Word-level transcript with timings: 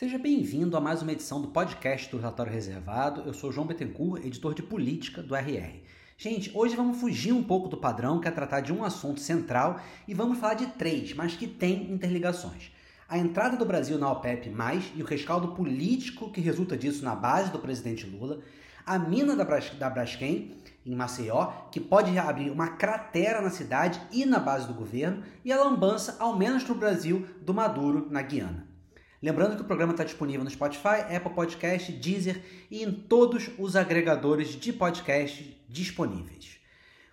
Seja 0.00 0.16
bem-vindo 0.16 0.78
a 0.78 0.80
mais 0.80 1.02
uma 1.02 1.12
edição 1.12 1.42
do 1.42 1.48
podcast 1.48 2.10
do 2.10 2.16
Relatório 2.16 2.50
Reservado. 2.50 3.20
Eu 3.26 3.34
sou 3.34 3.52
João 3.52 3.66
Bettencourt, 3.66 4.24
editor 4.24 4.54
de 4.54 4.62
política 4.62 5.22
do 5.22 5.36
RR. 5.36 5.82
Gente, 6.16 6.50
hoje 6.54 6.74
vamos 6.74 6.98
fugir 6.98 7.34
um 7.34 7.42
pouco 7.42 7.68
do 7.68 7.76
padrão, 7.76 8.18
que 8.18 8.26
é 8.26 8.30
tratar 8.30 8.60
de 8.60 8.72
um 8.72 8.82
assunto 8.82 9.20
central, 9.20 9.78
e 10.08 10.14
vamos 10.14 10.38
falar 10.38 10.54
de 10.54 10.68
três, 10.68 11.12
mas 11.12 11.36
que 11.36 11.46
têm 11.46 11.92
interligações. 11.92 12.72
A 13.06 13.18
entrada 13.18 13.58
do 13.58 13.66
Brasil 13.66 13.98
na 13.98 14.10
OPEP+, 14.10 14.50
e 14.96 15.02
o 15.02 15.04
rescaldo 15.04 15.48
político 15.48 16.32
que 16.32 16.40
resulta 16.40 16.78
disso 16.78 17.04
na 17.04 17.14
base 17.14 17.52
do 17.52 17.58
presidente 17.58 18.06
Lula, 18.06 18.40
a 18.86 18.98
mina 18.98 19.36
da, 19.36 19.44
Bras 19.44 19.68
da 19.78 19.90
Braskem, 19.90 20.56
em 20.86 20.94
Maceió, 20.94 21.52
que 21.70 21.78
pode 21.78 22.18
abrir 22.18 22.50
uma 22.50 22.68
cratera 22.68 23.42
na 23.42 23.50
cidade 23.50 24.00
e 24.10 24.24
na 24.24 24.38
base 24.38 24.66
do 24.66 24.72
governo, 24.72 25.22
e 25.44 25.52
a 25.52 25.62
lambança, 25.62 26.16
ao 26.18 26.38
menos 26.38 26.66
no 26.66 26.74
Brasil, 26.74 27.26
do 27.42 27.52
Maduro 27.52 28.08
na 28.10 28.22
Guiana. 28.22 28.69
Lembrando 29.22 29.54
que 29.54 29.60
o 29.60 29.66
programa 29.66 29.92
está 29.92 30.02
disponível 30.02 30.42
no 30.42 30.50
Spotify, 30.50 31.14
Apple 31.14 31.34
Podcast, 31.34 31.92
Deezer 31.92 32.42
e 32.70 32.82
em 32.82 32.90
todos 32.90 33.50
os 33.58 33.76
agregadores 33.76 34.48
de 34.48 34.72
podcast 34.72 35.62
disponíveis. 35.68 36.58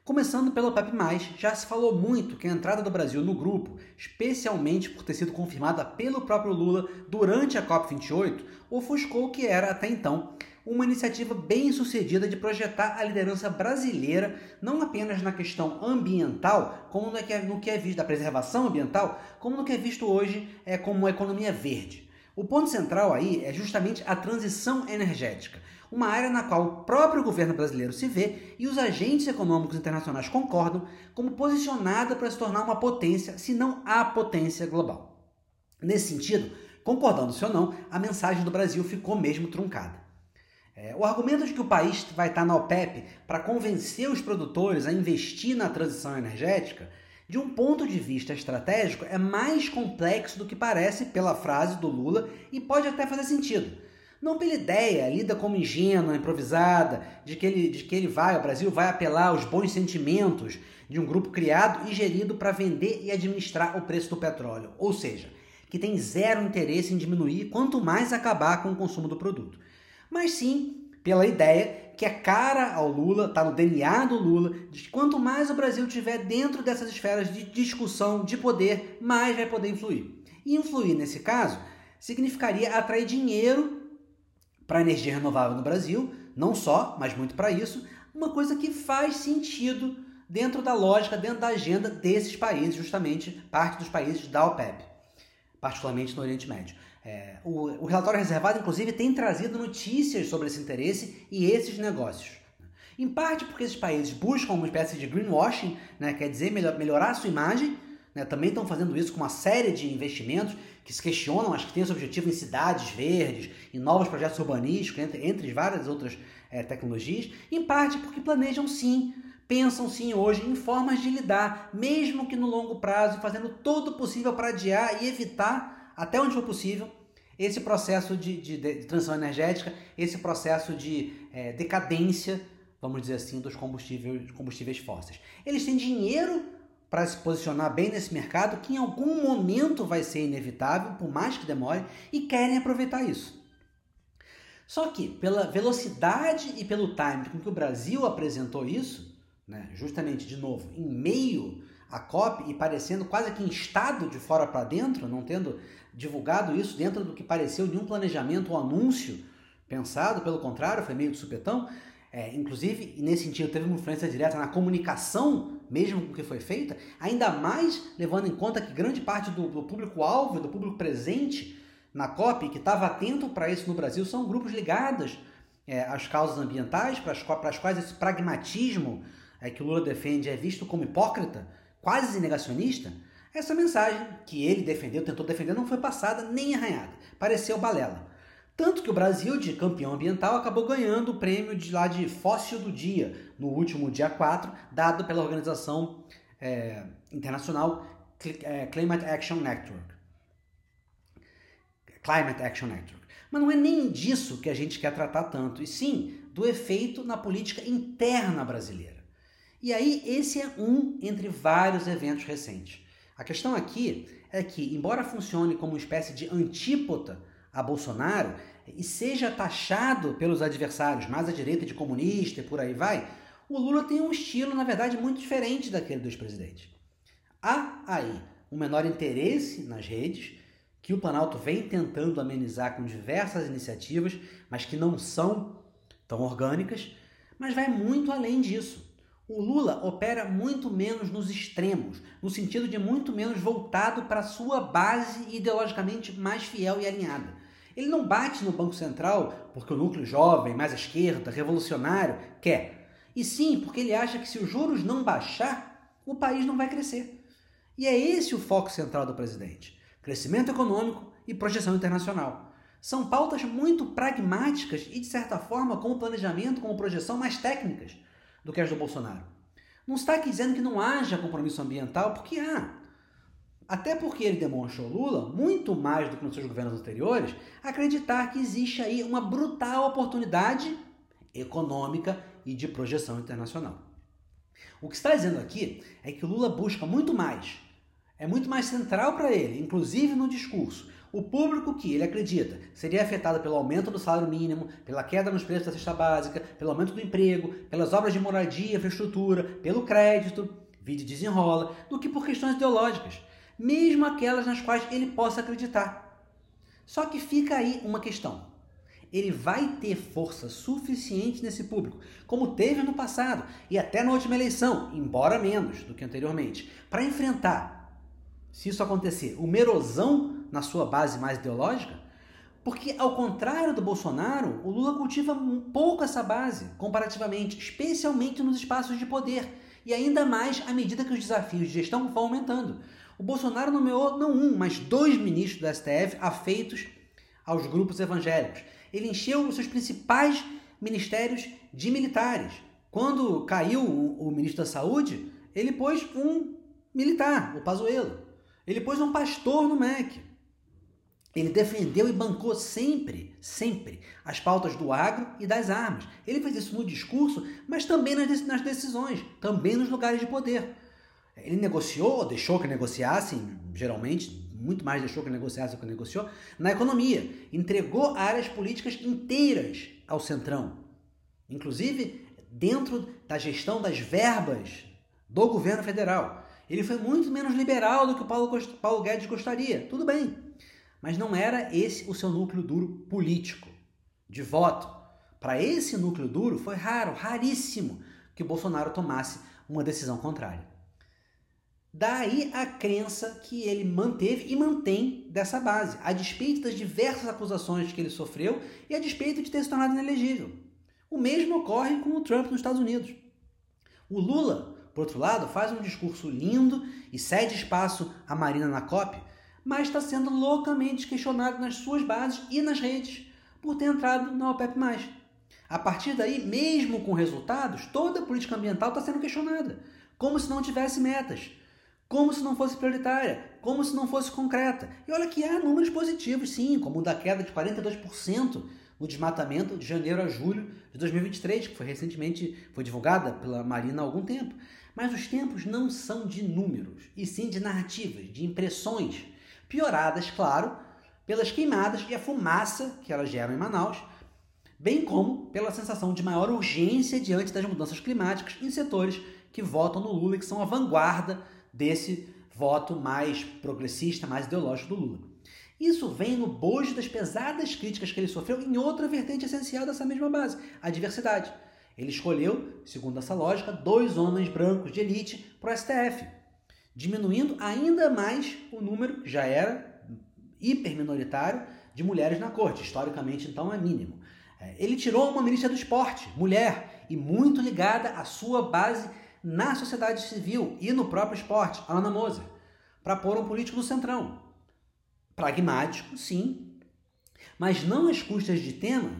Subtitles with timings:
[0.05, 0.89] Começando pelo PEP+,
[1.37, 5.33] já se falou muito que a entrada do Brasil no grupo, especialmente por ter sido
[5.33, 8.39] confirmada pelo próprio Lula durante a COP28,
[8.69, 14.35] ofuscou o que era até então uma iniciativa bem sucedida de projetar a liderança brasileira
[14.61, 18.67] não apenas na questão ambiental, como no que é, no que é visto da preservação
[18.67, 22.06] ambiental, como no que é visto hoje é, como uma economia verde.
[22.37, 25.59] O ponto central aí é justamente a transição energética,
[25.91, 30.29] uma área na qual o próprio governo brasileiro se vê e os agentes econômicos internacionais
[30.29, 35.17] concordam como posicionada para se tornar uma potência, se não a potência global.
[35.81, 39.99] Nesse sentido, concordando-se ou não, a mensagem do Brasil ficou mesmo truncada.
[40.75, 44.85] É, o argumento de que o país vai estar na OPEP para convencer os produtores
[44.85, 46.87] a investir na transição energética,
[47.27, 51.87] de um ponto de vista estratégico, é mais complexo do que parece pela frase do
[51.87, 53.77] Lula e pode até fazer sentido.
[54.21, 58.41] Não pela ideia, lida como ingênua, improvisada, de que, ele, de que ele vai, o
[58.41, 60.57] Brasil vai apelar aos bons sentimentos
[60.89, 64.71] de um grupo criado e gerido para vender e administrar o preço do petróleo.
[64.77, 65.29] Ou seja,
[65.69, 69.59] que tem zero interesse em diminuir, quanto mais acabar com o consumo do produto
[70.09, 74.83] mas sim pela ideia que é cara ao Lula, está no DNA do Lula, de
[74.83, 79.45] que quanto mais o Brasil tiver dentro dessas esferas de discussão, de poder, mais vai
[79.45, 80.21] poder influir.
[80.45, 81.57] E influir, nesse caso,
[81.97, 83.83] significaria atrair dinheiro
[84.67, 89.15] para energia renovável no Brasil, não só, mas muito para isso, uma coisa que faz
[89.15, 89.95] sentido
[90.27, 94.83] dentro da lógica, dentro da agenda desses países, justamente parte dos países da OPEP,
[95.61, 96.75] particularmente no Oriente Médio.
[97.07, 102.35] É, o, o relatório reservado, inclusive, tem trazido notícias sobre esse interesse e esses negócios.
[102.99, 107.11] Em parte porque esses países buscam uma espécie de greenwashing, né, quer dizer, melhor, melhorar
[107.11, 107.77] a sua imagem,
[108.13, 110.53] né, também estão fazendo isso com uma série de investimentos
[110.83, 115.01] que se questionam, acho que tem esse objetivo em cidades verdes, em novos projetos urbanísticos,
[115.01, 116.17] entre, entre várias outras
[116.51, 117.31] é, tecnologias.
[117.49, 119.13] Em parte porque planejam sim,
[119.47, 123.97] pensam sim hoje em formas de lidar, mesmo que no longo prazo, fazendo todo o
[123.97, 126.96] possível para adiar e evitar, até onde for possível,
[127.37, 132.41] esse processo de, de, de transição energética, esse processo de é, decadência,
[132.81, 135.19] vamos dizer assim, dos combustíveis, combustíveis fósseis.
[135.45, 136.45] Eles têm dinheiro
[136.89, 141.37] para se posicionar bem nesse mercado, que em algum momento vai ser inevitável, por mais
[141.37, 143.37] que demore, e querem aproveitar isso.
[144.65, 149.15] Só que, pela velocidade e pelo time com que o Brasil apresentou isso,
[149.47, 151.61] né, justamente de novo, em meio
[151.91, 155.59] à COP e parecendo quase que em estado de fora para dentro, não tendo
[155.93, 159.23] divulgado isso dentro do que pareceu nenhum planejamento ou anúncio
[159.67, 161.67] pensado, pelo contrário, foi meio de supetão.
[162.11, 166.39] É, inclusive, nesse sentido, teve uma influência direta na comunicação, mesmo com o que foi
[166.39, 171.61] feita, ainda mais levando em conta que grande parte do, do público-alvo, do público presente
[171.93, 175.19] na COP, que estava atento para isso no Brasil, são grupos ligados
[175.67, 179.03] é, às causas ambientais, para as quais esse pragmatismo
[179.41, 181.47] é, que o Lula defende é visto como hipócrita,
[181.81, 182.91] quase negacionista.
[183.33, 186.91] Essa mensagem que ele defendeu, tentou defender, não foi passada nem arranhada.
[187.19, 188.07] Pareceu balela.
[188.55, 192.57] Tanto que o Brasil, de campeão ambiental, acabou ganhando o prêmio de lá de Fóssil
[192.57, 196.03] do Dia, no último dia 4, dado pela organização
[196.41, 197.85] é, internacional
[198.43, 199.93] é, Climate Action Network.
[202.01, 203.05] Climate Action Network.
[203.29, 207.03] Mas não é nem disso que a gente quer tratar tanto, e sim do efeito
[207.03, 208.96] na política interna brasileira.
[209.67, 212.79] E aí, esse é um entre vários eventos recentes.
[213.17, 218.33] A questão aqui é que, embora funcione como uma espécie de antípota a Bolsonaro
[218.65, 223.11] e seja taxado pelos adversários mais à direita de comunista e por aí vai,
[223.49, 226.73] o Lula tem um estilo, na verdade, muito diferente daquele do ex-presidente.
[227.41, 230.31] Há aí um menor interesse nas redes,
[230.81, 234.17] que o Planalto vem tentando amenizar com diversas iniciativas,
[234.49, 235.61] mas que não são
[236.07, 236.89] tão orgânicas,
[237.37, 238.86] mas vai muito além disso.
[239.29, 244.61] O Lula opera muito menos nos extremos, no sentido de muito menos voltado para sua
[244.61, 247.35] base ideologicamente mais fiel e alinhada.
[247.75, 252.89] Ele não bate no Banco Central porque o núcleo jovem, mais à esquerda, revolucionário, quer.
[253.13, 256.69] E sim porque ele acha que se os juros não baixar, o país não vai
[256.69, 257.21] crescer.
[257.77, 262.53] E é esse o foco central do presidente: crescimento econômico e projeção internacional.
[262.79, 268.06] São pautas muito pragmáticas e, de certa forma, com o planejamento, com projeção mais técnicas
[268.47, 269.21] do que as do Bolsonaro.
[269.85, 272.75] Não está aqui dizendo que não haja compromisso ambiental, porque há.
[273.67, 278.39] Até porque ele demonstrou Lula, muito mais do que nos seus governos anteriores, acreditar que
[278.39, 280.73] existe aí uma brutal oportunidade
[281.33, 283.81] econômica e de projeção internacional.
[284.81, 287.57] O que está dizendo aqui é que Lula busca muito mais,
[288.17, 293.01] é muito mais central para ele, inclusive no discurso, o público que ele acredita seria
[293.01, 296.93] afetado pelo aumento do salário mínimo, pela queda nos preços da cesta básica, pelo aumento
[296.93, 300.49] do emprego, pelas obras de moradia, infraestrutura, pelo crédito,
[300.81, 303.21] vide desenrola, do que por questões ideológicas,
[303.57, 306.25] mesmo aquelas nas quais ele possa acreditar.
[306.85, 308.45] Só que fica aí uma questão.
[309.11, 314.35] Ele vai ter força suficiente nesse público, como teve no passado e até na última
[314.35, 317.77] eleição, embora menos do que anteriormente, para enfrentar,
[318.51, 321.93] se isso acontecer, uma erosão na sua base mais ideológica?
[322.63, 328.57] Porque, ao contrário do Bolsonaro, o Lula cultiva um pouco essa base, comparativamente, especialmente nos
[328.57, 329.47] espaços de poder,
[329.85, 332.81] e ainda mais à medida que os desafios de gestão vão aumentando.
[333.17, 336.87] O Bolsonaro nomeou não um, mas dois ministros do STF afeitos
[337.45, 338.61] aos grupos evangélicos.
[338.93, 340.43] Ele encheu os seus principais
[340.81, 342.53] ministérios de militares.
[342.91, 346.55] Quando caiu o, ministro da Saúde, ele pôs um
[346.93, 348.19] militar, o Pazuello.
[348.65, 350.19] Ele pôs um pastor no MEC.
[351.37, 356.03] Ele defendeu e bancou sempre, sempre, as pautas do agro e das armas.
[356.25, 360.75] Ele fez isso no discurso, mas também nas decisões, também nos lugares de poder.
[361.35, 366.71] Ele negociou, deixou que negociassem, geralmente, muito mais deixou que negociasse do que negociou, na
[366.71, 367.29] economia.
[367.53, 370.79] Entregou áreas políticas inteiras ao Centrão.
[371.47, 374.85] Inclusive, dentro da gestão das verbas
[375.29, 376.43] do governo federal.
[376.67, 379.85] Ele foi muito menos liberal do que o Paulo, Paulo Guedes gostaria.
[379.87, 380.47] Tudo bem.
[381.01, 383.69] Mas não era esse o seu núcleo duro político,
[384.29, 384.87] de voto.
[385.39, 388.01] Para esse núcleo duro, foi raro, raríssimo,
[388.35, 389.39] que Bolsonaro tomasse
[389.69, 390.67] uma decisão contrária.
[391.93, 397.91] Daí a crença que ele manteve e mantém dessa base, a despeito das diversas acusações
[397.91, 400.51] que ele sofreu e a despeito de ter se tornado inelegível.
[401.09, 403.15] O mesmo ocorre com o Trump nos Estados Unidos.
[404.09, 408.81] O Lula, por outro lado, faz um discurso lindo e cede espaço à Marina na
[408.81, 409.17] COP,
[409.67, 413.27] mas está sendo loucamente questionado nas suas bases e nas redes
[413.61, 414.79] por ter entrado na OPEP+.
[415.67, 419.77] A partir daí, mesmo com resultados, toda a política ambiental está sendo questionada,
[420.17, 421.51] como se não tivesse metas,
[422.07, 424.89] como se não fosse prioritária, como se não fosse concreta.
[425.05, 428.63] E olha que há números positivos, sim, como o da queda de 42%
[428.97, 434.01] no desmatamento de janeiro a julho de 2023, que foi recentemente foi divulgada pela Marina
[434.01, 434.55] há algum tempo.
[434.95, 439.35] Mas os tempos não são de números, e sim de narrativas, de impressões
[439.67, 440.77] pioradas, claro,
[441.25, 443.97] pelas queimadas e a fumaça que elas geram em Manaus,
[444.79, 449.19] bem como pela sensação de maior urgência diante das mudanças climáticas em setores
[449.51, 451.41] que votam no Lula e que são a vanguarda
[451.73, 455.19] desse voto mais progressista, mais ideológico do Lula.
[455.79, 460.05] Isso vem no bojo das pesadas críticas que ele sofreu em outra vertente essencial dessa
[460.05, 461.53] mesma base, a diversidade.
[461.95, 466.25] Ele escolheu, segundo essa lógica, dois homens brancos de elite para o STF,
[466.97, 470.01] diminuindo ainda mais o número, já era
[470.59, 471.61] hiperminoritário,
[471.93, 472.81] de mulheres na corte.
[472.81, 474.19] Historicamente, então, é mínimo.
[474.59, 479.07] É, ele tirou uma ministra do esporte, mulher, e muito ligada à sua base
[479.43, 482.43] na sociedade civil e no próprio esporte, Ana Moser,
[483.03, 484.41] para pôr um político no centrão.
[485.35, 486.79] Pragmático, sim,
[487.59, 489.11] mas não às custas de tema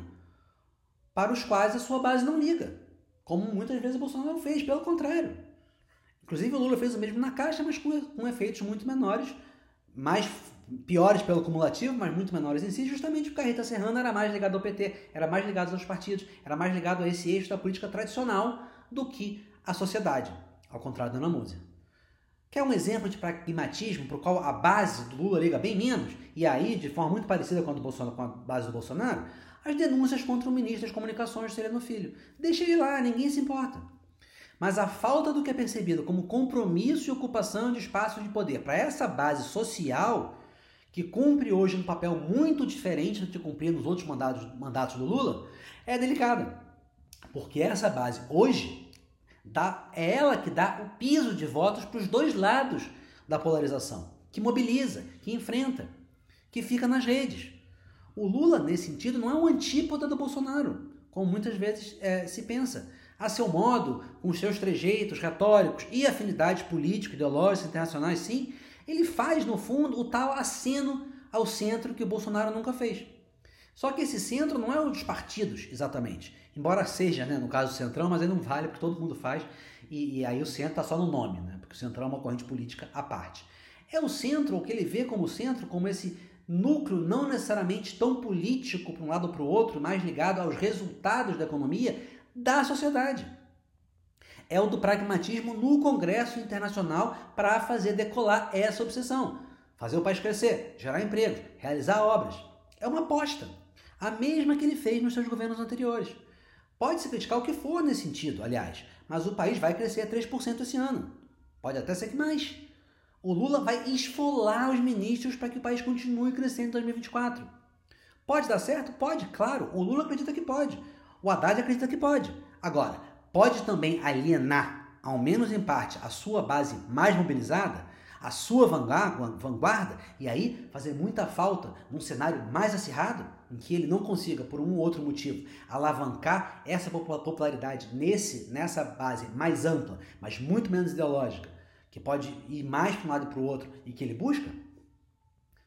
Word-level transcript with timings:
para 1.14 1.32
os 1.32 1.44
quais 1.44 1.76
a 1.76 1.80
sua 1.80 2.00
base 2.00 2.26
não 2.26 2.40
liga, 2.40 2.82
como 3.24 3.54
muitas 3.54 3.80
vezes 3.80 3.98
Bolsonaro 3.98 4.40
fez, 4.40 4.64
pelo 4.64 4.82
contrário. 4.82 5.47
Inclusive 6.28 6.54
o 6.54 6.60
Lula 6.60 6.76
fez 6.76 6.94
o 6.94 7.00
mesmo 7.00 7.20
na 7.20 7.32
Caixa, 7.32 7.64
mas 7.64 7.78
com, 7.78 8.02
com 8.02 8.28
efeitos 8.28 8.60
muito 8.60 8.86
menores, 8.86 9.34
mais 9.96 10.30
piores 10.86 11.22
pelo 11.22 11.42
cumulativo, 11.42 11.94
mas 11.94 12.14
muito 12.14 12.34
menores 12.34 12.64
em 12.64 12.70
si, 12.70 12.86
justamente 12.86 13.30
porque 13.30 13.40
a 13.40 13.46
Rita 13.46 13.64
Serrano 13.64 13.98
era 13.98 14.12
mais 14.12 14.34
ligada 14.34 14.58
ao 14.58 14.62
PT, 14.62 14.94
era 15.14 15.26
mais 15.26 15.46
ligada 15.46 15.72
aos 15.72 15.86
partidos, 15.86 16.26
era 16.44 16.58
mais 16.58 16.74
ligado 16.76 17.02
a 17.02 17.08
esse 17.08 17.32
eixo 17.32 17.48
da 17.48 17.58
política 17.58 17.88
tradicional 17.88 18.62
do 18.92 19.06
que 19.06 19.48
a 19.66 19.74
sociedade, 19.74 20.30
ao 20.70 20.82
contrário 20.82 21.14
da 21.14 21.18
Ana 21.18 21.30
Múzia. 21.30 21.58
Quer 22.52 22.62
um 22.62 22.74
exemplo 22.74 23.08
de 23.08 23.18
pragmatismo 23.18 24.06
para 24.06 24.18
o 24.18 24.20
qual 24.20 24.44
a 24.44 24.52
base 24.52 25.06
do 25.06 25.16
Lula 25.16 25.40
liga 25.40 25.58
bem 25.58 25.78
menos, 25.78 26.12
e 26.36 26.46
aí, 26.46 26.76
de 26.76 26.90
forma 26.90 27.12
muito 27.12 27.26
parecida 27.26 27.62
com 27.62 27.72
a, 27.72 27.74
Bolsonaro, 27.74 28.16
com 28.18 28.24
a 28.24 28.28
base 28.28 28.68
do 28.68 28.74
Bolsonaro, 28.74 29.24
as 29.64 29.78
denúncias 29.78 30.22
contra 30.24 30.50
o 30.50 30.52
ministro 30.52 30.82
das 30.82 30.92
Comunicações, 30.92 31.54
Sereno 31.54 31.80
Filho. 31.80 32.14
Deixa 32.38 32.66
ele 32.66 32.76
lá, 32.76 33.00
ninguém 33.00 33.30
se 33.30 33.40
importa. 33.40 33.82
Mas 34.60 34.80
a 34.80 34.88
falta 34.88 35.32
do 35.32 35.44
que 35.44 35.52
é 35.52 35.54
percebido 35.54 36.04
como 36.04 36.24
compromisso 36.24 37.08
e 37.08 37.12
ocupação 37.12 37.72
de 37.72 37.80
espaços 37.80 38.24
de 38.24 38.30
poder 38.30 38.64
para 38.64 38.76
essa 38.76 39.08
base 39.08 39.48
social, 39.50 40.42
que 40.92 41.04
cumpre 41.04 41.52
hoje 41.52 41.78
um 41.78 41.84
papel 41.84 42.16
muito 42.16 42.66
diferente 42.66 43.22
do 43.22 43.28
que 43.28 43.38
cumpria 43.38 43.72
nos 43.72 43.86
outros 43.86 44.08
mandatos, 44.08 44.48
mandatos 44.58 44.96
do 44.96 45.06
Lula, 45.06 45.48
é 45.86 45.98
delicada. 45.98 46.60
Porque 47.32 47.62
essa 47.62 47.88
base 47.88 48.22
hoje 48.30 48.92
dá, 49.46 49.92
é 49.94 50.16
ela 50.16 50.38
que 50.38 50.50
dá 50.50 50.82
o 50.84 50.98
piso 50.98 51.36
de 51.36 51.46
votos 51.46 51.86
para 51.86 52.00
os 52.00 52.08
dois 52.08 52.34
lados 52.34 52.90
da 53.28 53.38
polarização, 53.38 54.10
que 54.32 54.42
mobiliza, 54.42 55.04
que 55.22 55.34
enfrenta, 55.34 55.88
que 56.50 56.64
fica 56.64 56.88
nas 56.88 57.06
redes. 57.06 57.54
O 58.16 58.26
Lula, 58.26 58.58
nesse 58.58 58.88
sentido, 58.88 59.20
não 59.20 59.30
é 59.30 59.36
um 59.36 59.46
antípoda 59.46 60.08
do 60.08 60.16
Bolsonaro, 60.16 60.90
como 61.12 61.30
muitas 61.30 61.56
vezes 61.56 61.96
é, 62.02 62.26
se 62.26 62.44
pensa 62.44 62.92
a 63.20 63.30
seu 63.30 63.48
modo, 63.48 64.04
com 64.22 64.32
seus 64.34 64.60
trejeitos 64.60 65.20
retóricos 65.20 65.88
e 65.92 66.06
afinidades 66.06 66.64
político-ideológicas 66.64 67.70
internacionais, 67.70 68.20
sim, 68.20 68.54
ele 68.88 69.04
faz, 69.04 69.46
no 69.46 69.58
fundo, 69.58 70.00
o 70.00 70.06
tal 70.06 70.34
aceno 70.34 71.08
ao 71.32 71.46
centro 71.46 71.94
que 71.94 72.04
o 72.04 72.08
Bolsonaro 72.08 72.56
nunca 72.56 72.72
fez. 72.72 73.06
Só 73.76 73.92
que 73.92 74.02
esse 74.02 74.20
centro 74.20 74.58
não 74.58 74.74
é 74.74 74.80
o 74.80 74.90
dos 74.90 75.04
partidos, 75.04 75.68
exatamente. 75.72 76.36
Embora 76.56 76.86
seja, 76.86 77.26
né, 77.26 77.38
no 77.38 77.48
caso 77.48 77.74
do 77.74 77.78
Centrão, 77.78 78.10
mas 78.10 78.22
aí 78.22 78.28
não 78.28 78.40
vale 78.40 78.68
porque 78.68 78.80
todo 78.80 79.00
mundo 79.00 79.14
faz. 79.14 79.44
E, 79.90 80.20
e 80.20 80.26
aí 80.26 80.42
o 80.42 80.46
centro 80.46 80.72
está 80.72 80.84
só 80.84 80.98
no 80.98 81.12
nome, 81.12 81.40
né? 81.42 81.58
Porque 81.60 81.76
o 81.76 81.78
Centrão 81.78 82.06
é 82.06 82.10
uma 82.10 82.20
corrente 82.20 82.44
política 82.44 82.90
à 82.94 83.04
parte. 83.04 83.46
É 83.92 84.00
o 84.00 84.10
centro, 84.10 84.58
o 84.58 84.62
que 84.62 84.72
ele 84.72 84.84
vê 84.84 85.06
como 85.06 85.28
centro, 85.28 85.68
como 85.68 85.88
esse 85.88 86.18
núcleo 86.48 86.98
não 87.00 87.28
necessariamente 87.28 87.98
tão 87.98 88.16
político 88.16 88.94
para 88.94 89.04
um 89.04 89.10
lado 89.10 89.28
ou 89.28 89.34
para 89.34 89.44
o 89.44 89.48
outro, 89.48 89.80
mais 89.80 90.04
ligado 90.04 90.40
aos 90.40 90.56
resultados 90.56 91.38
da 91.38 91.46
economia 91.46 92.02
da 92.38 92.64
sociedade. 92.64 93.26
É 94.48 94.62
o 94.62 94.68
do 94.68 94.78
pragmatismo 94.78 95.56
no 95.56 95.82
Congresso 95.82 96.40
Internacional 96.40 97.18
para 97.36 97.60
fazer 97.60 97.94
decolar 97.94 98.52
essa 98.54 98.84
obsessão. 98.84 99.40
Fazer 99.76 99.98
o 99.98 100.02
país 100.02 100.20
crescer, 100.20 100.76
gerar 100.78 101.02
emprego, 101.02 101.44
realizar 101.58 102.04
obras. 102.04 102.36
É 102.80 102.88
uma 102.88 103.02
aposta. 103.02 103.50
A 104.00 104.12
mesma 104.12 104.56
que 104.56 104.64
ele 104.64 104.76
fez 104.76 105.02
nos 105.02 105.16
seus 105.16 105.28
governos 105.28 105.60
anteriores. 105.60 106.16
Pode-se 106.78 107.10
criticar 107.10 107.40
o 107.40 107.42
que 107.42 107.54
for 107.54 107.82
nesse 107.82 108.04
sentido, 108.04 108.44
aliás, 108.44 108.86
mas 109.08 109.26
o 109.26 109.34
país 109.34 109.58
vai 109.58 109.74
crescer 109.74 110.08
3% 110.08 110.62
esse 110.62 110.78
ano. 110.78 111.12
Pode 111.60 111.80
até 111.80 111.96
ser 111.96 112.10
que 112.10 112.16
mais. 112.16 112.56
O 113.24 113.34
Lula 113.34 113.62
vai 113.62 113.90
esfolar 113.90 114.70
os 114.70 114.80
ministros 114.80 115.36
para 115.36 115.50
que 115.50 115.58
o 115.58 115.62
país 115.62 115.82
continue 115.82 116.32
crescendo 116.32 116.68
em 116.68 116.72
2024. 116.72 117.50
Pode 118.28 118.48
dar 118.48 118.60
certo? 118.60 118.92
Pode, 118.94 119.26
claro. 119.28 119.72
O 119.74 119.82
Lula 119.82 120.04
acredita 120.04 120.32
que 120.32 120.42
pode. 120.42 120.80
O 121.28 121.30
Haddad 121.30 121.60
acredita 121.60 121.90
que 121.90 121.98
pode. 121.98 122.34
Agora, 122.62 123.02
pode 123.34 123.64
também 123.64 124.00
alienar, 124.02 124.98
ao 125.04 125.18
menos 125.18 125.52
em 125.52 125.60
parte, 125.60 126.00
a 126.02 126.08
sua 126.08 126.42
base 126.42 126.78
mais 126.88 127.18
mobilizada, 127.18 127.84
a 128.22 128.32
sua 128.32 128.66
vanguarda, 128.66 129.98
e 130.22 130.30
aí 130.30 130.70
fazer 130.72 130.94
muita 130.94 131.26
falta 131.26 131.74
num 131.92 132.00
cenário 132.00 132.50
mais 132.50 132.74
acirrado, 132.74 133.26
em 133.52 133.58
que 133.58 133.76
ele 133.76 133.88
não 133.88 134.00
consiga, 134.00 134.46
por 134.46 134.62
um 134.62 134.76
ou 134.76 134.78
outro 134.78 135.02
motivo, 135.02 135.46
alavancar 135.68 136.62
essa 136.66 136.90
popularidade 136.90 137.90
nesse, 137.92 138.50
nessa 138.50 138.86
base 138.86 139.28
mais 139.36 139.66
ampla, 139.66 140.00
mas 140.22 140.40
muito 140.40 140.72
menos 140.72 140.94
ideológica, 140.94 141.50
que 141.92 142.00
pode 142.00 142.30
ir 142.48 142.64
mais 142.64 142.96
para 142.96 143.06
um 143.06 143.12
lado 143.12 143.26
e 143.26 143.34
para 143.34 143.40
o 143.42 143.46
outro 143.46 143.70
e 143.86 143.92
que 143.92 144.02
ele 144.02 144.14
busca? 144.14 144.50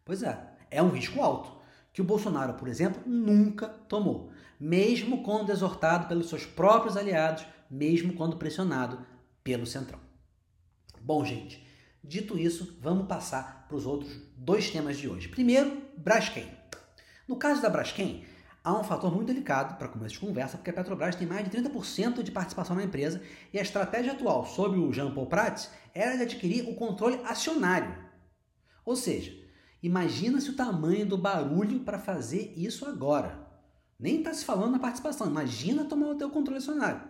Pois 0.07 0.23
é, 0.23 0.41
é 0.71 0.83
um 0.83 0.89
risco 0.89 1.21
alto, 1.21 1.53
que 1.93 2.01
o 2.01 2.05
Bolsonaro, 2.05 2.55
por 2.55 2.67
exemplo, 2.67 3.03
nunca 3.05 3.69
tomou, 3.69 4.30
mesmo 4.61 5.23
quando 5.23 5.51
exortado 5.51 6.07
pelos 6.07 6.29
seus 6.29 6.45
próprios 6.45 6.97
aliados, 6.97 7.47
mesmo 7.71 8.13
quando 8.13 8.37
pressionado 8.37 9.05
pelo 9.43 9.65
Centrão. 9.65 9.99
Bom, 11.01 11.25
gente, 11.25 11.67
dito 12.05 12.39
isso, 12.39 12.79
vamos 12.83 13.07
passar 13.07 13.67
para 13.67 13.77
os 13.77 13.87
outros 13.87 14.21
dois 14.37 14.71
temas 14.71 14.99
de 14.99 15.09
hoje. 15.09 15.29
Primeiro, 15.29 15.81
Braskem. 15.97 16.47
No 17.27 17.37
caso 17.37 17.63
da 17.63 17.71
Braskem, 17.71 18.25
há 18.63 18.79
um 18.79 18.85
fator 18.85 19.11
muito 19.15 19.29
delicado 19.29 19.79
para 19.79 19.89
começo 19.89 20.15
de 20.15 20.21
conversa, 20.21 20.59
porque 20.59 20.71
a 20.71 20.75
Petrobras 20.75 21.15
tem 21.15 21.27
mais 21.27 21.49
de 21.49 21.57
30% 21.57 22.23
de 22.23 22.31
participação 22.31 22.77
na 22.77 22.85
empresa 22.85 23.23
e 23.53 23.59
a 23.59 23.63
estratégia 23.63 24.13
atual 24.13 24.45
sob 24.45 24.79
o 24.79 24.93
Jean 24.93 25.15
Paul 25.15 25.27
Prats 25.27 25.71
era 25.95 26.17
de 26.17 26.25
adquirir 26.25 26.69
o 26.69 26.75
controle 26.75 27.19
acionário. 27.25 27.97
Ou 28.85 28.95
seja, 28.95 29.33
imagina 29.83 30.41
se 30.41 30.51
o 30.51 30.57
tamanho 30.57 31.07
do 31.07 31.17
barulho 31.17 31.81
para 31.81 31.99
fazer 31.99 32.53
isso 32.57 32.85
agora. 32.85 33.40
Nem 34.01 34.21
está 34.21 34.33
se 34.33 34.47
falando 34.47 34.73
na 34.73 34.79
participação, 34.79 35.27
imagina 35.27 35.85
tomar 35.85 36.09
o 36.09 36.15
teu 36.15 36.31
controle 36.31 36.57
acionário. 36.57 37.03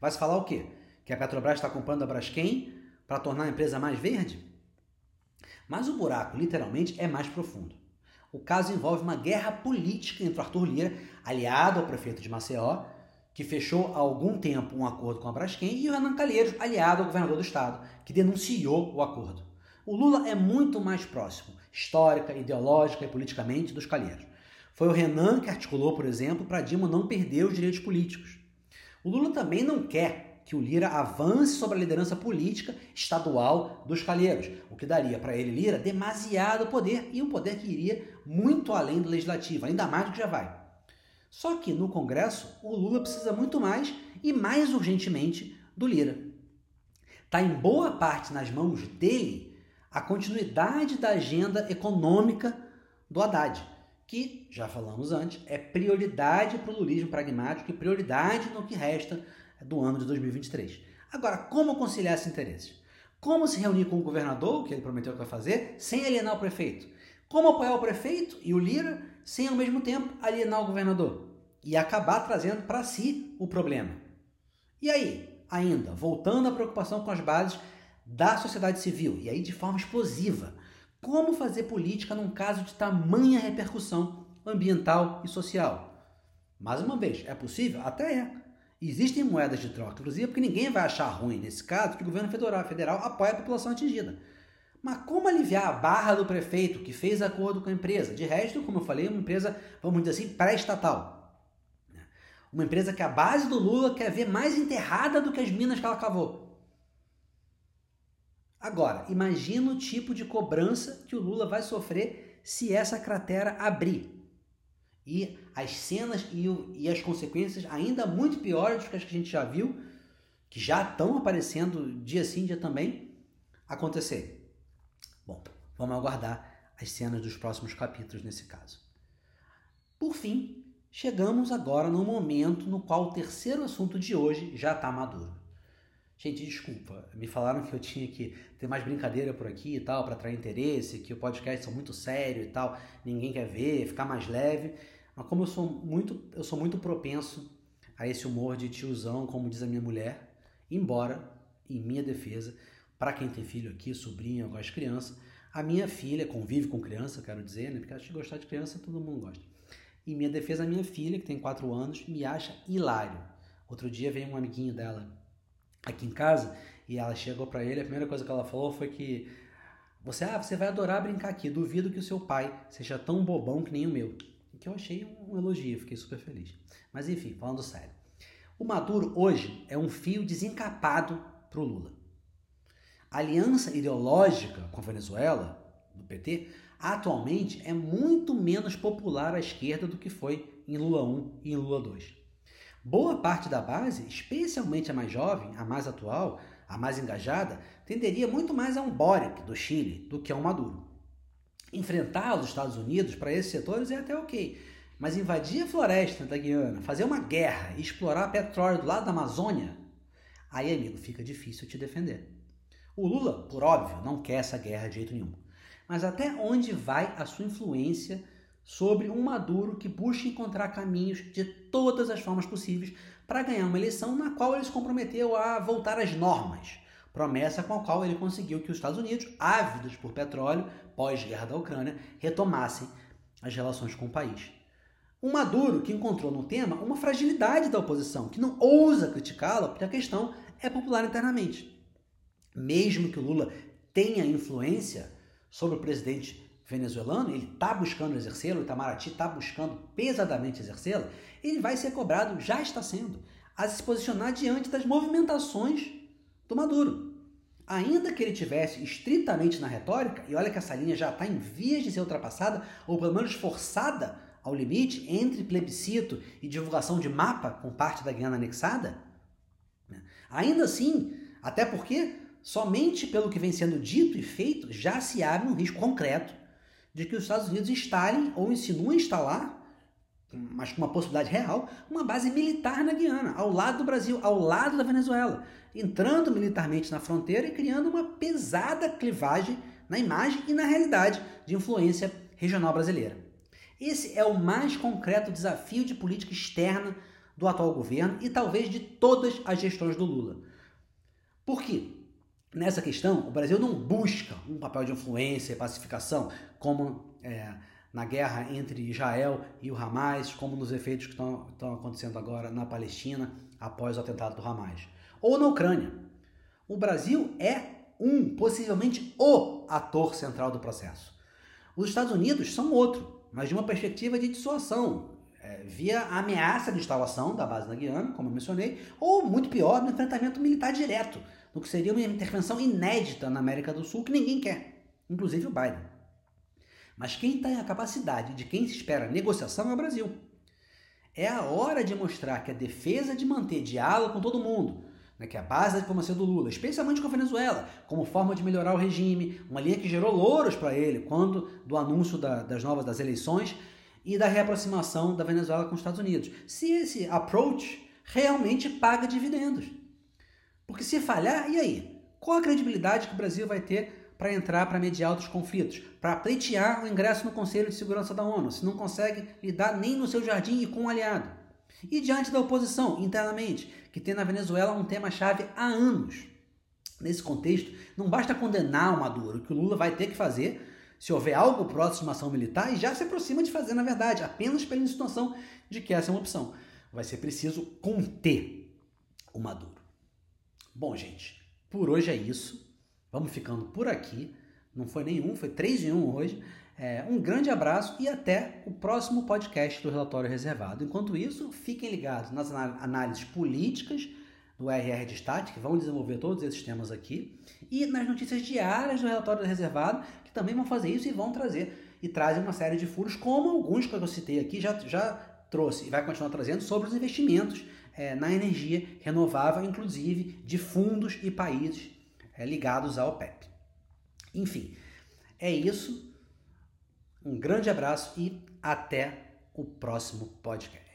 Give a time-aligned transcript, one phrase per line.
[0.00, 0.66] Vai se falar o quê?
[1.04, 2.72] Que a Petrobras está comprando a Braskem
[3.08, 4.38] para tornar a empresa mais verde?
[5.66, 7.74] Mas o buraco, literalmente, é mais profundo.
[8.30, 12.84] O caso envolve uma guerra política entre o Arthur Lira, aliado ao prefeito de Maceió,
[13.34, 17.02] que fechou há algum tempo um acordo com a Braskem, e o Renan Calheiros, aliado
[17.02, 19.42] ao governador do estado, que denunciou o acordo.
[19.84, 24.27] O Lula é muito mais próximo, histórica, ideológica e politicamente, dos Calheiros.
[24.78, 28.38] Foi o Renan que articulou, por exemplo, para Dilma não perder os direitos políticos.
[29.02, 34.04] O Lula também não quer que o Lira avance sobre a liderança política estadual dos
[34.04, 38.72] Calheiros, o que daria para ele, Lira, demasiado poder e um poder que iria muito
[38.72, 40.56] além do legislativo, ainda mais do que já vai.
[41.28, 43.92] Só que no Congresso, o Lula precisa muito mais
[44.22, 46.16] e mais urgentemente do Lira.
[47.24, 49.58] Está em boa parte nas mãos dele
[49.90, 52.56] a continuidade da agenda econômica
[53.10, 53.60] do Haddad,
[54.08, 59.22] que, já falamos antes, é prioridade para o lulismo pragmático e prioridade no que resta
[59.60, 60.80] do ano de 2023.
[61.12, 62.72] Agora, como conciliar esses interesses?
[63.20, 66.40] Como se reunir com o governador, que ele prometeu que vai fazer, sem alienar o
[66.40, 66.88] prefeito?
[67.28, 71.28] Como apoiar o prefeito e o Lira sem ao mesmo tempo alienar o governador
[71.62, 73.90] e acabar trazendo para si o problema.
[74.80, 77.60] E aí, ainda, voltando à preocupação com as bases
[78.06, 80.54] da sociedade civil, e aí de forma explosiva,
[81.00, 85.94] como fazer política num caso de tamanha repercussão ambiental e social?
[86.60, 87.80] Mais uma vez, é possível?
[87.82, 88.32] Até é.
[88.80, 92.30] Existem moedas de troca, inclusive porque ninguém vai achar ruim nesse caso que o governo
[92.30, 94.18] federal, federal apoia a população atingida.
[94.82, 98.14] Mas como aliviar a barra do prefeito que fez acordo com a empresa?
[98.14, 101.18] De resto, como eu falei, é uma empresa, vamos dizer assim, pré-estatal.
[102.52, 105.80] Uma empresa que a base do Lula quer ver mais enterrada do que as minas
[105.80, 106.47] que ela cavou.
[108.60, 114.18] Agora, imagina o tipo de cobrança que o Lula vai sofrer se essa cratera abrir.
[115.06, 119.14] E as cenas e, o, e as consequências ainda muito piores do que as que
[119.14, 119.80] a gente já viu,
[120.50, 123.16] que já estão aparecendo dia sim, dia também,
[123.66, 124.52] acontecer.
[125.26, 125.42] Bom,
[125.76, 128.80] vamos aguardar as cenas dos próximos capítulos nesse caso.
[129.98, 134.90] Por fim, chegamos agora no momento no qual o terceiro assunto de hoje já está
[134.90, 135.37] maduro.
[136.20, 140.02] Gente, desculpa, me falaram que eu tinha que ter mais brincadeira por aqui e tal,
[140.02, 144.04] para atrair interesse, que o podcast são muito sério e tal, ninguém quer ver, ficar
[144.04, 144.74] mais leve.
[145.14, 147.48] Mas como eu sou muito, eu sou muito propenso
[147.96, 150.34] a esse humor de tiozão, como diz a minha mulher,
[150.68, 151.32] embora,
[151.70, 152.52] em minha defesa,
[152.98, 155.16] para quem tem filho aqui, sobrinho, eu gosto de criança.
[155.52, 157.78] A minha filha convive com criança, quero dizer, né?
[157.78, 159.44] Porque acho que gostar de criança todo mundo gosta.
[160.04, 163.20] Em minha defesa, a minha filha, que tem 4 anos, me acha hilário.
[163.68, 165.17] Outro dia veio um amiguinho dela
[165.90, 166.56] aqui em casa
[166.88, 169.30] e ela chegou para ele, a primeira coisa que ela falou foi que
[170.02, 173.62] você, ah, você vai adorar brincar aqui, duvido que o seu pai seja tão bobão
[173.62, 174.16] que nem o meu.
[174.58, 176.54] Que eu achei um elogio, fiquei super feliz.
[176.92, 177.90] Mas enfim, falando sério.
[178.58, 181.92] O Maduro hoje é um fio desencapado pro Lula.
[183.10, 185.62] A aliança ideológica com a Venezuela,
[185.94, 191.40] do PT, atualmente é muito menos popular à esquerda do que foi em Lula 1
[191.44, 192.17] e em Lula 2.
[192.90, 198.26] Boa parte da base, especialmente a mais jovem, a mais atual, a mais engajada, tenderia
[198.26, 200.88] muito mais a um Boric do Chile do que a um Maduro.
[201.70, 204.58] Enfrentar os Estados Unidos para esses setores é até ok,
[204.98, 209.10] mas invadir a floresta da Guiana, fazer uma guerra e explorar petróleo do lado da
[209.10, 209.76] Amazônia,
[210.50, 212.34] aí, amigo, fica difícil te defender.
[212.96, 215.34] O Lula, por óbvio, não quer essa guerra de jeito nenhum.
[215.86, 218.24] Mas até onde vai a sua influência
[218.68, 222.92] sobre um Maduro que busca encontrar caminhos de todas as formas possíveis
[223.26, 226.78] para ganhar uma eleição na qual ele se comprometeu a voltar às normas,
[227.10, 231.56] promessa com a qual ele conseguiu que os Estados Unidos, ávidos por petróleo pós-guerra da
[231.56, 232.86] Ucrânia, retomassem
[233.40, 234.50] as relações com o país.
[235.22, 239.84] Um Maduro que encontrou no tema uma fragilidade da oposição, que não ousa criticá-la porque
[239.84, 241.74] a questão é popular internamente.
[242.54, 243.50] Mesmo que o Lula
[243.94, 245.10] tenha influência
[245.50, 251.06] sobre o presidente venezuelano, ele está buscando exercê-lo, o Itamaraty está buscando pesadamente exercê-lo,
[251.42, 253.18] ele vai ser cobrado, já está sendo,
[253.56, 255.90] a se posicionar diante das movimentações
[256.46, 257.14] do Maduro.
[257.66, 261.38] Ainda que ele tivesse estritamente na retórica, e olha que essa linha já está em
[261.38, 267.08] vias de ser ultrapassada, ou pelo menos forçada ao limite entre plebiscito e divulgação de
[267.08, 268.98] mapa com parte da Guiana anexada,
[269.88, 270.02] né?
[270.30, 275.48] ainda assim, até porque somente pelo que vem sendo dito e feito já se abre
[275.48, 276.37] um risco concreto
[276.98, 279.56] de que os Estados Unidos instalem ou insinuem instalar,
[280.32, 284.36] mas com uma possibilidade real, uma base militar na Guiana, ao lado do Brasil, ao
[284.36, 289.56] lado da Venezuela, entrando militarmente na fronteira e criando uma pesada clivagem
[289.88, 293.16] na imagem e na realidade de influência regional brasileira.
[293.80, 296.96] Esse é o mais concreto desafio de política externa
[297.36, 300.36] do atual governo e talvez de todas as gestões do Lula.
[301.46, 301.92] Por quê?
[302.54, 307.54] Nessa questão, o Brasil não busca um papel de influência e pacificação, como é,
[307.92, 312.66] na guerra entre Israel e o Hamas, como nos efeitos que estão acontecendo agora na
[312.66, 314.88] Palestina após o atentado do Hamas,
[315.20, 315.92] ou na Ucrânia.
[316.68, 321.12] O Brasil é um, possivelmente o ator central do processo.
[321.76, 326.72] Os Estados Unidos são outro, mas de uma perspectiva de dissuasão, é, via a ameaça
[326.72, 330.72] de instalação da base na Guiana, como eu mencionei, ou muito pior, no enfrentamento militar
[330.72, 331.18] direto
[331.54, 335.50] no que seria uma intervenção inédita na América do Sul que ninguém quer, inclusive o
[335.50, 335.80] Biden.
[336.96, 340.10] Mas quem tem a capacidade de quem se espera negociação é o Brasil.
[341.16, 344.84] É a hora de mostrar que a defesa de manter diálogo com todo mundo,
[345.18, 348.34] né, que é a base da diplomacia do Lula, especialmente com a Venezuela, como forma
[348.34, 352.42] de melhorar o regime, uma linha que gerou louros para ele quando do anúncio da,
[352.42, 353.56] das novas das eleições
[354.04, 356.30] e da reaproximação da Venezuela com os Estados Unidos.
[356.46, 359.66] Se esse approach realmente paga dividendos.
[360.66, 362.02] Porque se falhar, e aí?
[362.20, 366.16] Qual a credibilidade que o Brasil vai ter para entrar para mediar outros conflitos, para
[366.16, 370.08] pleitear o ingresso no Conselho de Segurança da ONU, se não consegue lidar nem no
[370.08, 371.30] seu jardim e com um aliado?
[371.88, 376.26] E diante da oposição, internamente, que tem na Venezuela um tema-chave há anos.
[377.00, 380.60] Nesse contexto, não basta condenar o Maduro, que o Lula vai ter que fazer
[380.98, 384.22] se houver algo próximo uma ação militar, e já se aproxima de fazer, na verdade,
[384.22, 385.34] apenas pela insinuação
[385.70, 386.54] de que essa é uma opção.
[386.92, 388.74] Vai ser preciso conter
[389.32, 389.80] o Maduro.
[390.74, 392.68] Bom, gente, por hoje é isso.
[393.12, 394.34] Vamos ficando por aqui.
[394.74, 396.42] Não foi nenhum, foi três em um hoje.
[396.78, 400.84] É, um grande abraço e até o próximo podcast do Relatório Reservado.
[400.84, 404.08] Enquanto isso, fiquem ligados nas análises políticas
[404.58, 407.40] do RR Destaque, que vão desenvolver todos esses temas aqui,
[407.70, 411.96] e nas notícias diárias do Relatório Reservado, que também vão fazer isso e vão trazer,
[412.02, 415.12] e trazem uma série de furos, como alguns que eu citei aqui já, já
[415.50, 421.18] trouxe e vai continuar trazendo sobre os investimentos é, na energia renovável, inclusive de fundos
[421.22, 421.90] e países
[422.36, 423.46] é, ligados à OPEP.
[424.34, 424.76] Enfim,
[425.38, 426.12] é isso.
[427.24, 430.87] Um grande abraço e até o próximo podcast.